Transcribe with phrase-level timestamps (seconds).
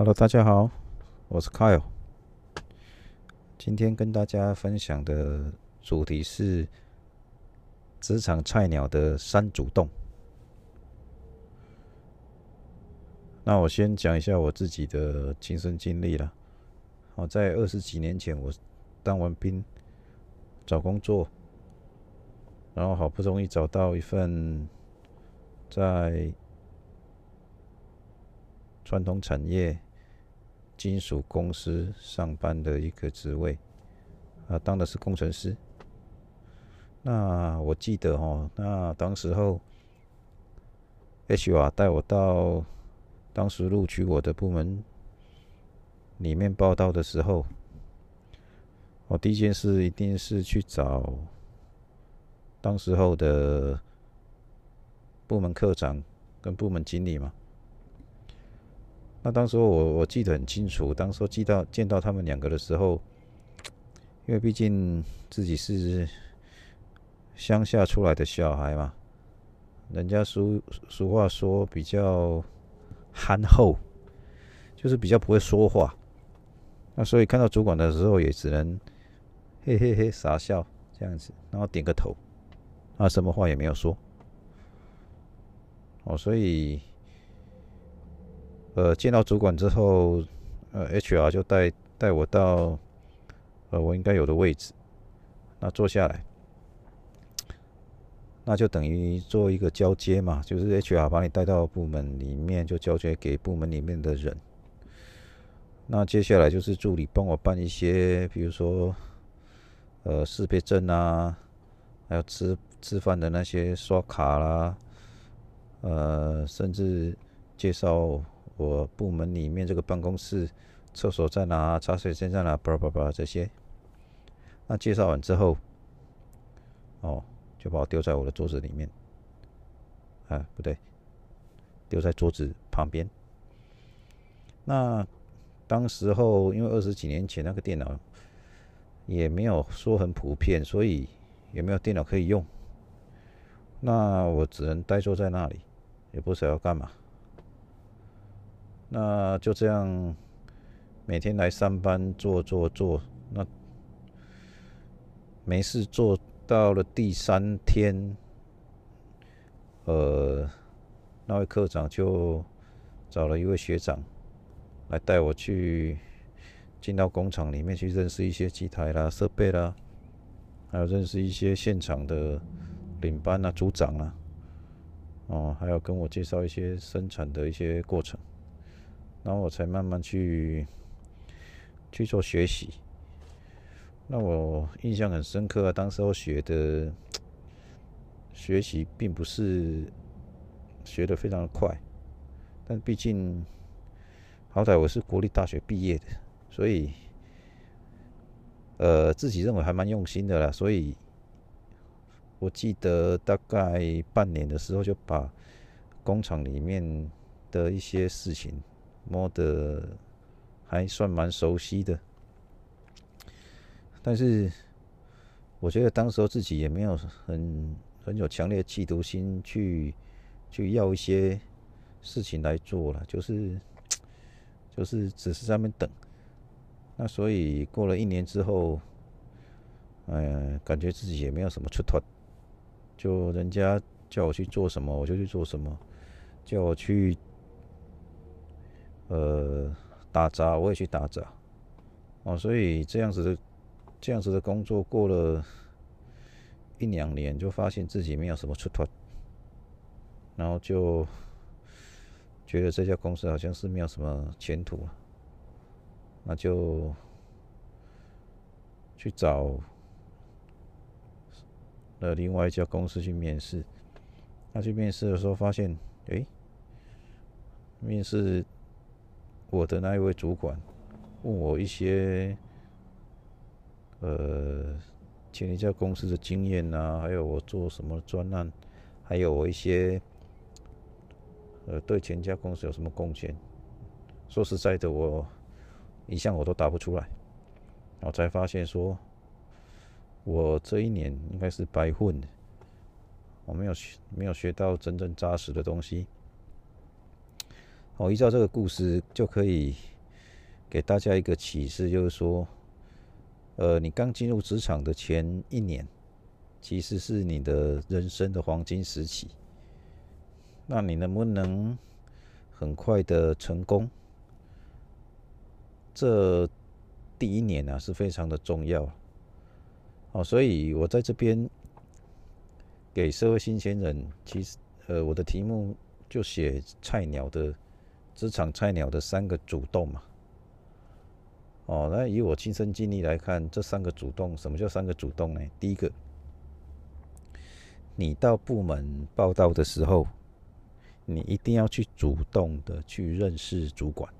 [0.00, 0.70] Hello，大家好，
[1.28, 1.82] 我是 Kyle。
[3.58, 5.52] 今天跟大家分享的
[5.82, 6.66] 主题是
[8.00, 9.86] 职场菜鸟的三主动。
[13.44, 16.32] 那我先讲一下我自己的亲身经历了。
[17.14, 18.50] 我，在二十几年前，我
[19.02, 19.62] 当完兵，
[20.64, 21.28] 找工作，
[22.72, 24.66] 然后好不容易找到一份
[25.68, 26.32] 在
[28.82, 29.78] 传统产业
[30.80, 33.58] 金属公司上班的一个职位，
[34.48, 35.54] 啊，当的是工程师。
[37.02, 39.60] 那我记得哦，那当时候
[41.28, 42.64] HR 带我到
[43.34, 44.82] 当时录取我的部门
[46.16, 47.44] 里面报道的时候，
[49.06, 51.12] 我第一件事一定是去找
[52.62, 53.78] 当时候的
[55.26, 56.02] 部门科长
[56.40, 57.30] 跟部门经理嘛。
[59.22, 62.98] 那当时我我记得很清楚，当时记到见到他们两个的时候，
[64.26, 66.08] 因为毕竟自己是
[67.36, 68.94] 乡下出来的小孩嘛，
[69.92, 72.42] 人家俗俗话说比较
[73.12, 73.76] 憨厚，
[74.74, 75.94] 就是比较不会说话。
[76.94, 78.80] 那所以看到主管的时候，也只能
[79.64, 80.66] 嘿嘿嘿傻笑
[80.98, 82.16] 这样子，然后点个头，
[82.96, 83.94] 啊，什么话也没有说。
[86.04, 86.80] 哦，所以。
[88.80, 90.24] 呃，见到主管之后，
[90.72, 92.78] 呃，HR 就带带我到
[93.68, 94.72] 呃我应该有的位置，
[95.58, 96.24] 那坐下来，
[98.42, 104.34] 那就等于做一个交接嘛，就是 HR 把你带到部门里面，就交接给部门里面的人。
[105.86, 108.96] 那接下来就是助理帮我办一些，比如说
[110.04, 111.36] 呃识别证啊，
[112.08, 114.74] 还有吃吃饭的那些刷卡啦，
[115.82, 117.14] 呃，甚至
[117.58, 118.18] 介绍。
[118.60, 120.46] 我部门里面这个办公室
[120.92, 121.78] 厕所在哪？
[121.78, 122.54] 茶水间在哪？
[122.58, 123.48] 叭叭叭这些。
[124.66, 125.56] 那介绍完之后，
[127.00, 127.24] 哦，
[127.58, 128.86] 就把我丢在我的桌子里面。
[130.28, 130.76] 啊，不对，
[131.88, 133.08] 丢在桌子旁边。
[134.66, 135.06] 那
[135.66, 137.98] 当时候因为二十几年前那个电脑
[139.06, 141.08] 也没有说很普遍，所以
[141.50, 142.44] 也没有电脑可以用。
[143.80, 145.60] 那我只能呆坐在那里，
[146.12, 146.90] 也不知道要干嘛。
[148.92, 150.16] 那就这样，
[151.06, 153.46] 每天来上班做做做，那
[155.44, 158.16] 没事做到了第三天，
[159.84, 160.50] 呃，
[161.24, 162.44] 那位科长就
[163.08, 164.02] 找了一位学长
[164.88, 165.96] 来带我去
[166.80, 169.72] 进到工厂里面去认识一些机台啦、设备啦，
[170.72, 172.42] 还有认识一些现场的
[173.02, 174.14] 领班啊、组长啊，
[175.28, 178.18] 哦，还要跟我介绍一些生产的一些过程。
[179.22, 180.66] 然后我才慢慢去
[181.92, 182.70] 去做学习。
[184.06, 186.92] 那我印象很深刻啊，当时候学的
[188.32, 189.84] 学习并不是
[190.84, 191.80] 学的非常的快，
[192.66, 193.44] 但毕竟
[194.48, 196.06] 好歹我是国立大学毕业的，
[196.50, 196.90] 所以
[198.78, 200.50] 呃自己认为还蛮用心的啦。
[200.50, 200.96] 所以
[202.38, 205.30] 我记得大概半年的时候就把
[206.02, 207.10] 工厂里面
[207.52, 208.60] 的一些事情。
[209.08, 209.88] 摸的
[210.66, 211.98] 还算蛮熟悉的，
[214.02, 214.52] 但是
[215.58, 219.92] 我觉得当时候自己也没有很很有强烈的企图心去
[220.50, 221.40] 去要一些
[222.02, 223.60] 事情来做了，就是
[224.76, 225.90] 就是只是在那边等。
[226.96, 228.80] 那所以过了一年之后，
[230.06, 231.98] 哎呃，感觉自己也没有什么出头，
[232.96, 235.76] 就人家叫我去做什么，我就去做什么，
[236.44, 237.16] 叫我去。
[239.10, 239.68] 呃，
[240.12, 241.20] 打杂我也去打杂，
[242.22, 243.38] 哦，所以这样子的
[244.00, 245.44] 这样子的工作过了
[246.78, 248.86] 一两年，就发现自己没有什么出头，
[250.36, 251.04] 然后就
[252.46, 254.94] 觉得这家公司好像是没有什么前途了，
[256.22, 256.94] 那就
[258.96, 259.58] 去找
[261.98, 263.64] 呃另外一家公司去面试。
[264.52, 265.76] 那去面试的时候发现，
[266.10, 266.24] 哎，
[267.80, 268.44] 面试。
[269.50, 270.56] 我的那一位主管
[271.22, 272.36] 问我一些，
[273.98, 274.76] 呃，
[275.32, 278.50] 前一家公司的经验啊，还有我做什么专案，
[279.02, 280.00] 还有我一些，
[281.66, 283.36] 呃，对前家公司有什么贡献。
[284.28, 285.26] 说实在的，我
[286.06, 287.08] 一向我都答不出来，
[288.00, 288.96] 我才发现说，
[290.22, 292.28] 我这一年应该是白混的，
[293.46, 296.06] 我没有学，没有学到真正扎实的东西。
[298.00, 299.74] 我依照这个故事就可以
[300.70, 302.48] 给大家一个启示，就是说，
[303.56, 305.86] 呃，你刚进入职场的前一年，
[306.62, 309.28] 其实是你的人生的黄金时期。
[310.66, 311.76] 那你能不能
[312.54, 313.86] 很快的成功？
[315.92, 316.48] 这
[317.18, 318.90] 第一年呢是非常的重要。
[320.12, 321.50] 哦，所以我在这边
[322.94, 324.56] 给社会新鲜人，其实
[324.86, 325.76] 呃，我的题目
[326.08, 327.54] 就写菜鸟的
[328.14, 330.02] 职场菜鸟的三个主动嘛。
[331.66, 335.40] 哦，那以我亲身经历来看，这三个主动，什么叫三个主动呢？
[335.60, 335.88] 第一个，
[337.94, 340.04] 你到部门报道的时候，
[341.06, 344.12] 你一定要去主动的去认识主管。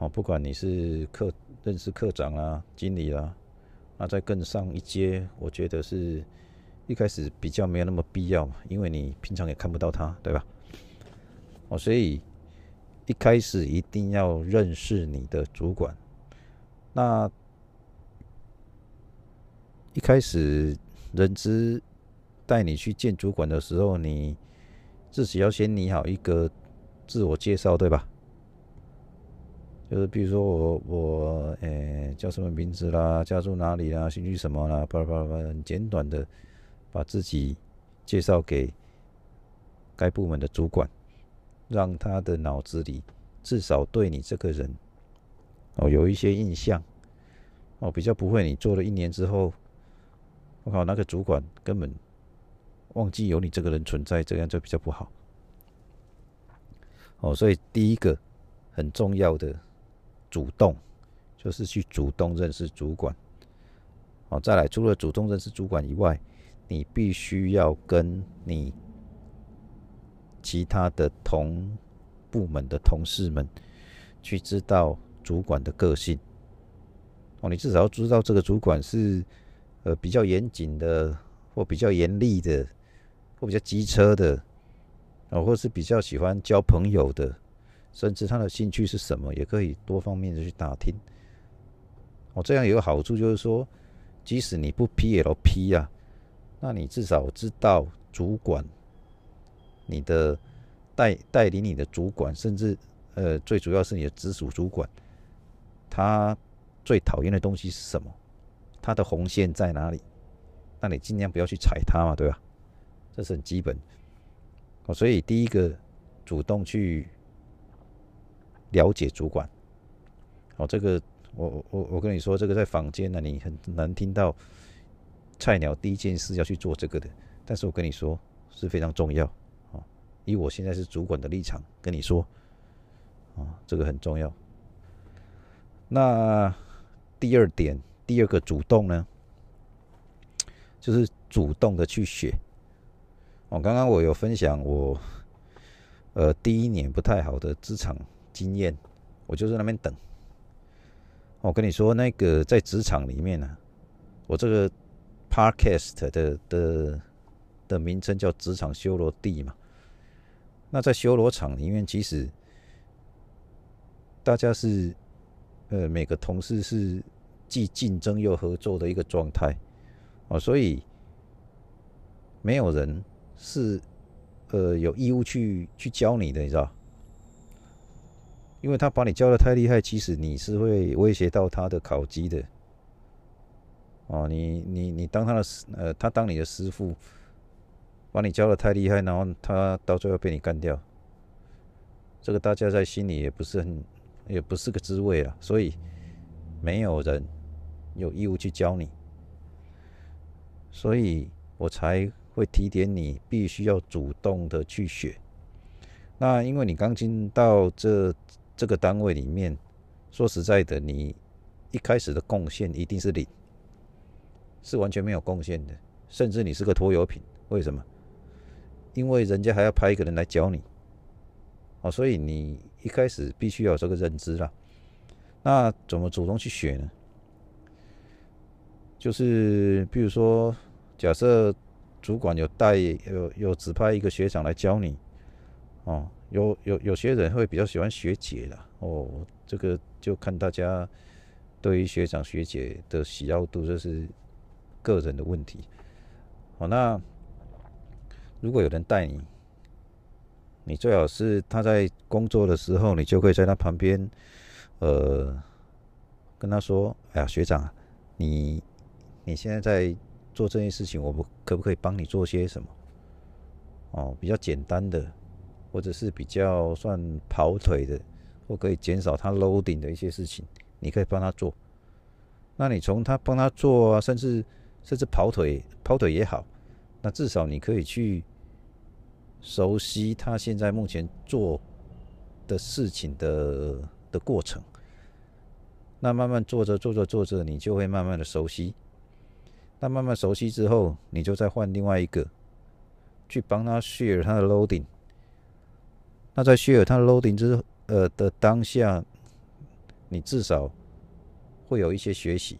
[0.00, 1.32] 哦，不管你是科
[1.62, 3.32] 认识科长啊、经理啦，
[3.96, 6.24] 那再更上一阶，我觉得是
[6.88, 10.44] 一开始比较没有那么必要嘛，因为你平常也看不到他，对吧？
[11.68, 12.20] 哦，所以。
[13.10, 15.92] 一开始一定要认识你的主管。
[16.92, 17.28] 那
[19.94, 20.76] 一开始
[21.12, 21.82] 人资
[22.46, 24.36] 带你去见主管的时候，你
[25.10, 26.48] 自己要先拟好一个
[27.08, 28.06] 自我介绍，对吧？
[29.90, 36.24] 就是比如说我我诶叫什么名字啦，家住哪里啦，兴趣什么啦，巴拉巴拉巴拉，简短的
[36.92, 37.56] 把自己
[38.06, 38.72] 介绍给
[39.96, 40.88] 该部门的主管。
[41.70, 43.00] 让他的脑子里
[43.44, 44.68] 至少对你这个人
[45.76, 46.82] 哦有一些印象
[47.78, 49.52] 哦，比较不会你做了一年之后，
[50.64, 51.94] 我靠那个主管根本
[52.94, 55.10] 忘记有你这个人存在，这样就比较不好
[57.20, 57.32] 哦。
[57.34, 58.18] 所以第一个
[58.72, 59.56] 很重要的
[60.28, 60.76] 主动
[61.38, 63.14] 就是去主动认识主管
[64.28, 64.40] 哦。
[64.40, 66.20] 再来，除了主动认识主管以外，
[66.66, 68.74] 你必须要跟你。
[70.42, 71.76] 其他的同
[72.30, 73.46] 部门的同事们
[74.22, 76.18] 去知道主管的个性
[77.40, 79.24] 哦，你至少要知道这个主管是
[79.82, 81.16] 呃比较严谨的，
[81.54, 82.66] 或比较严厉的，
[83.38, 84.40] 或比较机车的
[85.30, 87.34] 哦，或是比较喜欢交朋友的，
[87.92, 90.94] 甚至他的兴趣是什么，也可以多方面的去打听
[92.34, 92.42] 哦。
[92.42, 93.66] 这样有个好处就是说，
[94.22, 95.90] 即使你不 PLP 啊，
[96.60, 98.64] 那你至少知道主管。
[99.90, 100.38] 你的
[100.94, 102.76] 带带领你的主管，甚至
[103.14, 104.88] 呃，最主要是你的直属主管，
[105.90, 106.36] 他
[106.84, 108.10] 最讨厌的东西是什么？
[108.80, 110.00] 他的红线在哪里？
[110.80, 112.40] 那你尽量不要去踩他嘛，对吧？
[113.14, 113.76] 这是很基本。
[114.86, 115.70] 哦，所以第一个
[116.24, 117.06] 主动去
[118.70, 119.46] 了解主管。
[120.56, 121.00] 哦，这个
[121.34, 124.34] 我我我跟你说，这个在坊间呢，你很难听到
[125.38, 127.08] 菜鸟第一件事要去做这个的。
[127.44, 128.18] 但是我跟你说
[128.50, 129.30] 是非常重要。
[130.30, 132.24] 以我现在是主管的立场跟你说，
[133.36, 134.32] 啊，这个很重要。
[135.88, 136.54] 那
[137.18, 139.06] 第二点，第二个主动呢，
[140.80, 142.32] 就是主动的去学。
[143.48, 144.96] 哦，刚刚我有分享我，
[146.14, 147.96] 呃，第一年不太好的职场
[148.32, 148.76] 经验，
[149.26, 149.92] 我就在那边等。
[151.40, 153.56] 我跟你说，那个在职场里面呢，
[154.28, 154.70] 我这个
[155.28, 157.00] podcast 的的
[157.66, 159.54] 的名称叫职场修罗地嘛。
[160.72, 162.28] 那在修罗场里面，其实
[164.22, 164.94] 大家是
[165.68, 167.02] 呃每个同事是
[167.48, 169.52] 既竞争又合作的一个状态
[170.28, 170.80] 哦，所以
[172.40, 173.04] 没有人
[173.36, 173.80] 是
[174.50, 176.72] 呃有义务去去教你的，你知道？
[178.60, 182.40] 因为他把你教的太厉害，其实你是会威胁到他的考级的
[184.06, 184.28] 哦。
[184.28, 186.94] 你你你当他的师呃，他当你的师傅。
[188.12, 190.80] 把你教的太厉害，然后他到最后被你干掉，
[192.20, 193.84] 这个大家在心里也不是很，
[194.26, 195.36] 也不是个滋味啊。
[195.40, 195.74] 所以
[196.60, 197.24] 没有人
[197.94, 198.88] 有义务去教你，
[200.72, 205.16] 所以我才会提点你，必须要主动的去学。
[206.18, 208.12] 那因为你刚进到这
[208.56, 209.56] 这个单位里面，
[210.10, 211.14] 说实在的，你
[211.70, 213.24] 一开始的贡献一定是零，
[214.62, 215.74] 是完全没有贡献的，
[216.08, 217.22] 甚至你是个拖油瓶。
[217.50, 217.82] 为什么？
[218.94, 220.60] 因为人家还要派一个人来教你，
[221.80, 224.50] 哦，所以你一开始必须要有这个认知啦。
[225.42, 226.90] 那怎么主动去学呢？
[228.98, 230.54] 就是比如说，
[230.98, 231.54] 假设
[232.02, 234.96] 主管有带有有指派一个学长来教你，
[235.84, 239.08] 哦，有有有些人会比较喜欢学姐的，哦，
[239.46, 240.86] 这个就看大家
[241.62, 244.08] 对于学长学姐的喜好度，这是
[244.82, 245.60] 个人的问题。
[246.58, 247.00] 好，那。
[248.40, 249.20] 如果有人带你，
[250.64, 254.10] 你最好是他在工作的时候，你就可以在他旁边，
[254.78, 255.36] 呃，
[256.38, 257.68] 跟他说：“哎呀，学长，
[258.16, 258.62] 你
[259.24, 259.94] 你现在在
[260.32, 262.68] 做这件事情，我不可不可以帮你做些什么？
[263.90, 265.10] 哦，比较简单的，
[265.70, 268.00] 或者是比较算跑腿的，
[268.48, 270.46] 或可以减少他 loading 的一些事情，
[270.78, 271.54] 你可以帮他做。
[272.56, 274.42] 那你从他帮他做啊，甚至
[274.82, 276.42] 甚至跑腿跑腿也好，
[277.02, 278.24] 那至少你可以去。”
[279.42, 281.60] 熟悉他现在目前做
[282.46, 283.80] 的事情的
[284.12, 284.62] 的过程，
[285.98, 288.74] 那慢慢做着做着做着，你就会慢慢的熟悉。
[289.78, 292.28] 那慢慢熟悉之后，你就再换另外一个
[293.28, 294.84] 去帮他 share 他的 loading。
[296.34, 299.02] 那在 share 他的 loading 之呃的当下，
[300.10, 300.70] 你至少
[301.66, 302.58] 会有一些学习。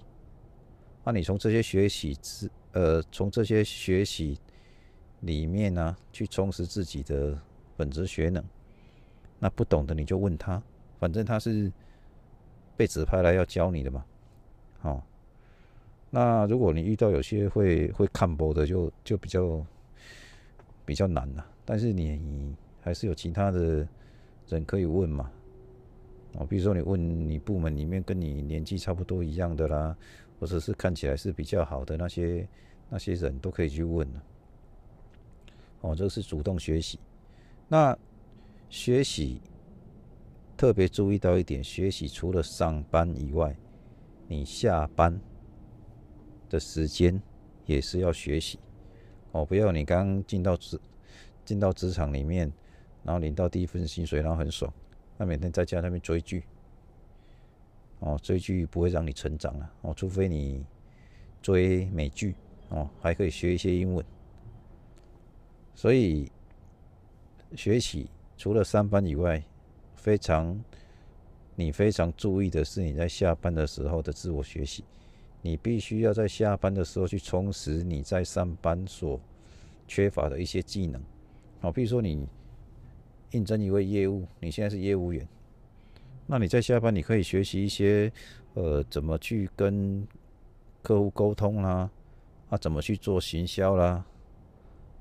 [1.04, 4.38] 那你从这些学习之呃从这些学习。
[5.20, 7.38] 里面呢，去充实自己的
[7.76, 8.42] 本职学能。
[9.38, 10.62] 那不懂的你就问他，
[10.98, 11.72] 反正他是
[12.76, 14.04] 被指派来要教你的嘛。
[14.80, 15.02] 好，
[16.10, 19.64] 那如果你遇到有些会会看播的，就就比较
[20.84, 21.46] 比较难了。
[21.64, 23.86] 但是你还是有其他的
[24.48, 25.30] 人可以问嘛。
[26.34, 29.96] 哦，比如说你问你部门里面跟你年纪差不多一样的啦，
[30.38, 32.46] 或者是看起来是比较好的那些
[32.88, 34.06] 那些人都可以去问
[35.80, 36.98] 哦，这个是主动学习。
[37.68, 37.96] 那
[38.68, 39.40] 学习
[40.56, 43.56] 特别注意到一点，学习除了上班以外，
[44.28, 45.18] 你下班
[46.48, 47.20] 的时间
[47.66, 48.58] 也是要学习。
[49.32, 50.78] 哦，不要你刚进到职
[51.44, 52.52] 进到职场里面，
[53.02, 54.72] 然后领到第一份薪水，然后很爽，
[55.16, 56.44] 那每天在家那边追剧。
[58.00, 59.74] 哦，追剧不会让你成长啊！
[59.82, 60.64] 哦，除非你
[61.42, 62.34] 追美剧，
[62.70, 64.04] 哦，还可以学一些英文。
[65.74, 66.30] 所以，
[67.56, 69.42] 学习除了上班以外，
[69.96, 70.58] 非常
[71.56, 74.84] 你非常注意的是你在下班的时候的自我学习。
[75.42, 79.18] 你必须要在下班的时候去充实你在上班所
[79.88, 81.02] 缺乏的一些技能。
[81.60, 82.26] 好，比如说你
[83.30, 85.26] 应征一位业务，你现在是业务员，
[86.26, 88.12] 那你在下班你可以学习一些
[88.52, 90.06] 呃怎么去跟
[90.82, 91.90] 客户沟通啦，
[92.50, 94.04] 啊怎么去做行销啦。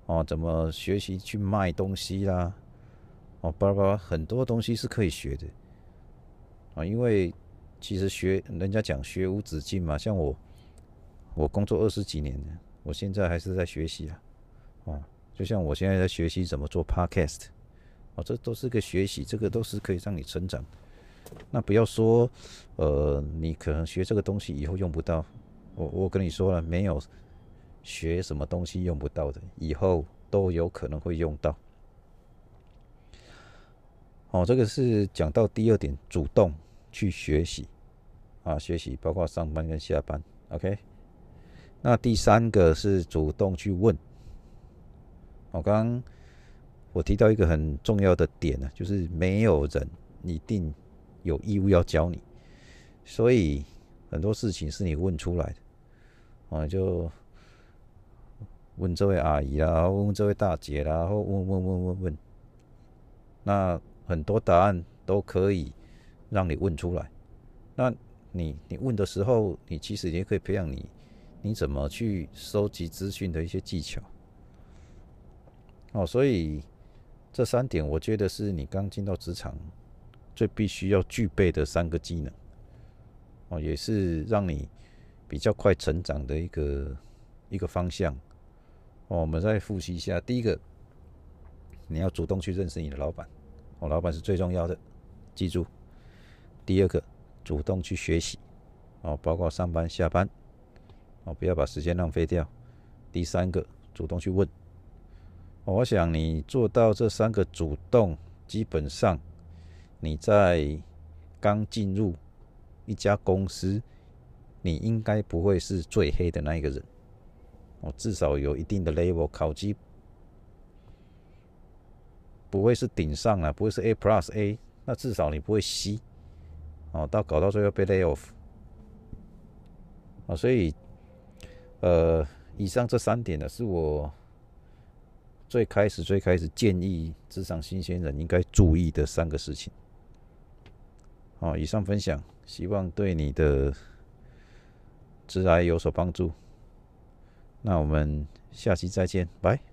[0.10, 2.52] 哦，怎么学习去卖东西啦？
[3.42, 5.46] 哦，巴拉巴拉，很多东西是可以学的
[6.74, 6.84] 啊。
[6.84, 7.32] 因为
[7.80, 10.36] 其实学人家讲学无止境嘛，像我，
[11.36, 14.22] 我工作二十几年了，我现在还是在学习啊。
[14.86, 15.04] 哦，
[15.36, 17.46] 就像我现在在学习怎么做 podcast，
[18.16, 20.66] 哦，这都是个学习，这个都是可以让你成长。
[21.52, 22.28] 那不要说，
[22.78, 25.24] 呃，你可能学这个东西以后用不到，
[25.76, 27.00] 我我跟你说了，没有。
[27.90, 31.58] 学什么东西用不到的，以后都有可能会用到。
[34.30, 36.54] 哦，这个是讲到第二点，主动
[36.92, 37.68] 去学习
[38.44, 40.22] 啊，学习包括上班跟下班。
[40.50, 40.78] OK，
[41.82, 43.98] 那第三个是主动去问。
[45.50, 46.04] 我刚刚
[46.94, 49.90] 我提到一个很重要的点呢，就是没有人
[50.22, 50.72] 一定
[51.24, 52.22] 有义务要教你，
[53.04, 53.66] 所以
[54.12, 57.12] 很多事情是你问出来的，啊就。
[58.80, 62.18] 问这位阿姨啦，问问这位大姐啦，或问问问问问，
[63.44, 65.72] 那很多答案都可以
[66.30, 67.12] 让你问出来。
[67.76, 67.94] 那
[68.32, 70.90] 你你问的时候，你其实也可以培养你
[71.42, 74.02] 你怎么去收集资讯的一些技巧。
[75.92, 76.64] 哦，所以
[77.34, 79.54] 这三点我觉得是你刚进到职场
[80.36, 82.32] 最必须要具备的三个技能。
[83.50, 84.70] 哦，也是让你
[85.28, 86.98] 比较快成长的一个
[87.50, 88.16] 一个方向。
[89.10, 90.22] 我们再复习一下。
[90.22, 90.58] 第一个，
[91.88, 93.28] 你要主动去认识你的老板，
[93.80, 94.78] 哦，老板是最重要的，
[95.36, 95.66] 记住。
[96.64, 97.04] 第二个，
[97.44, 98.38] 主动去学习，
[99.02, 100.30] 哦，包括上班、下班，
[101.24, 102.48] 哦，不要把时间浪费掉。
[103.12, 104.48] 第三个，主动去问。
[105.66, 109.20] 我想你做到这三个主动，基本上
[110.00, 110.80] 你在
[111.40, 112.14] 刚进入
[112.86, 113.82] 一家公司，
[114.62, 116.84] 你应该不会是最黑的那一个人。
[117.82, 119.76] 哦至少有一定的 level，考级
[122.50, 126.00] 不会是顶上了，不会是 A plus A，那至少你不会 C，
[126.92, 128.20] 哦，到搞到最后被 lay off，
[130.28, 130.74] 啊，所以，
[131.82, 134.12] 呃，以上这三点呢，是我
[135.48, 139.72] 最开始最开始建议职场新鲜人应该注意的三个事情。
[141.40, 143.72] 好，以上分享，希望对你的
[145.28, 146.32] 职涯有所帮助。
[147.62, 149.69] 那我们下期再见，拜。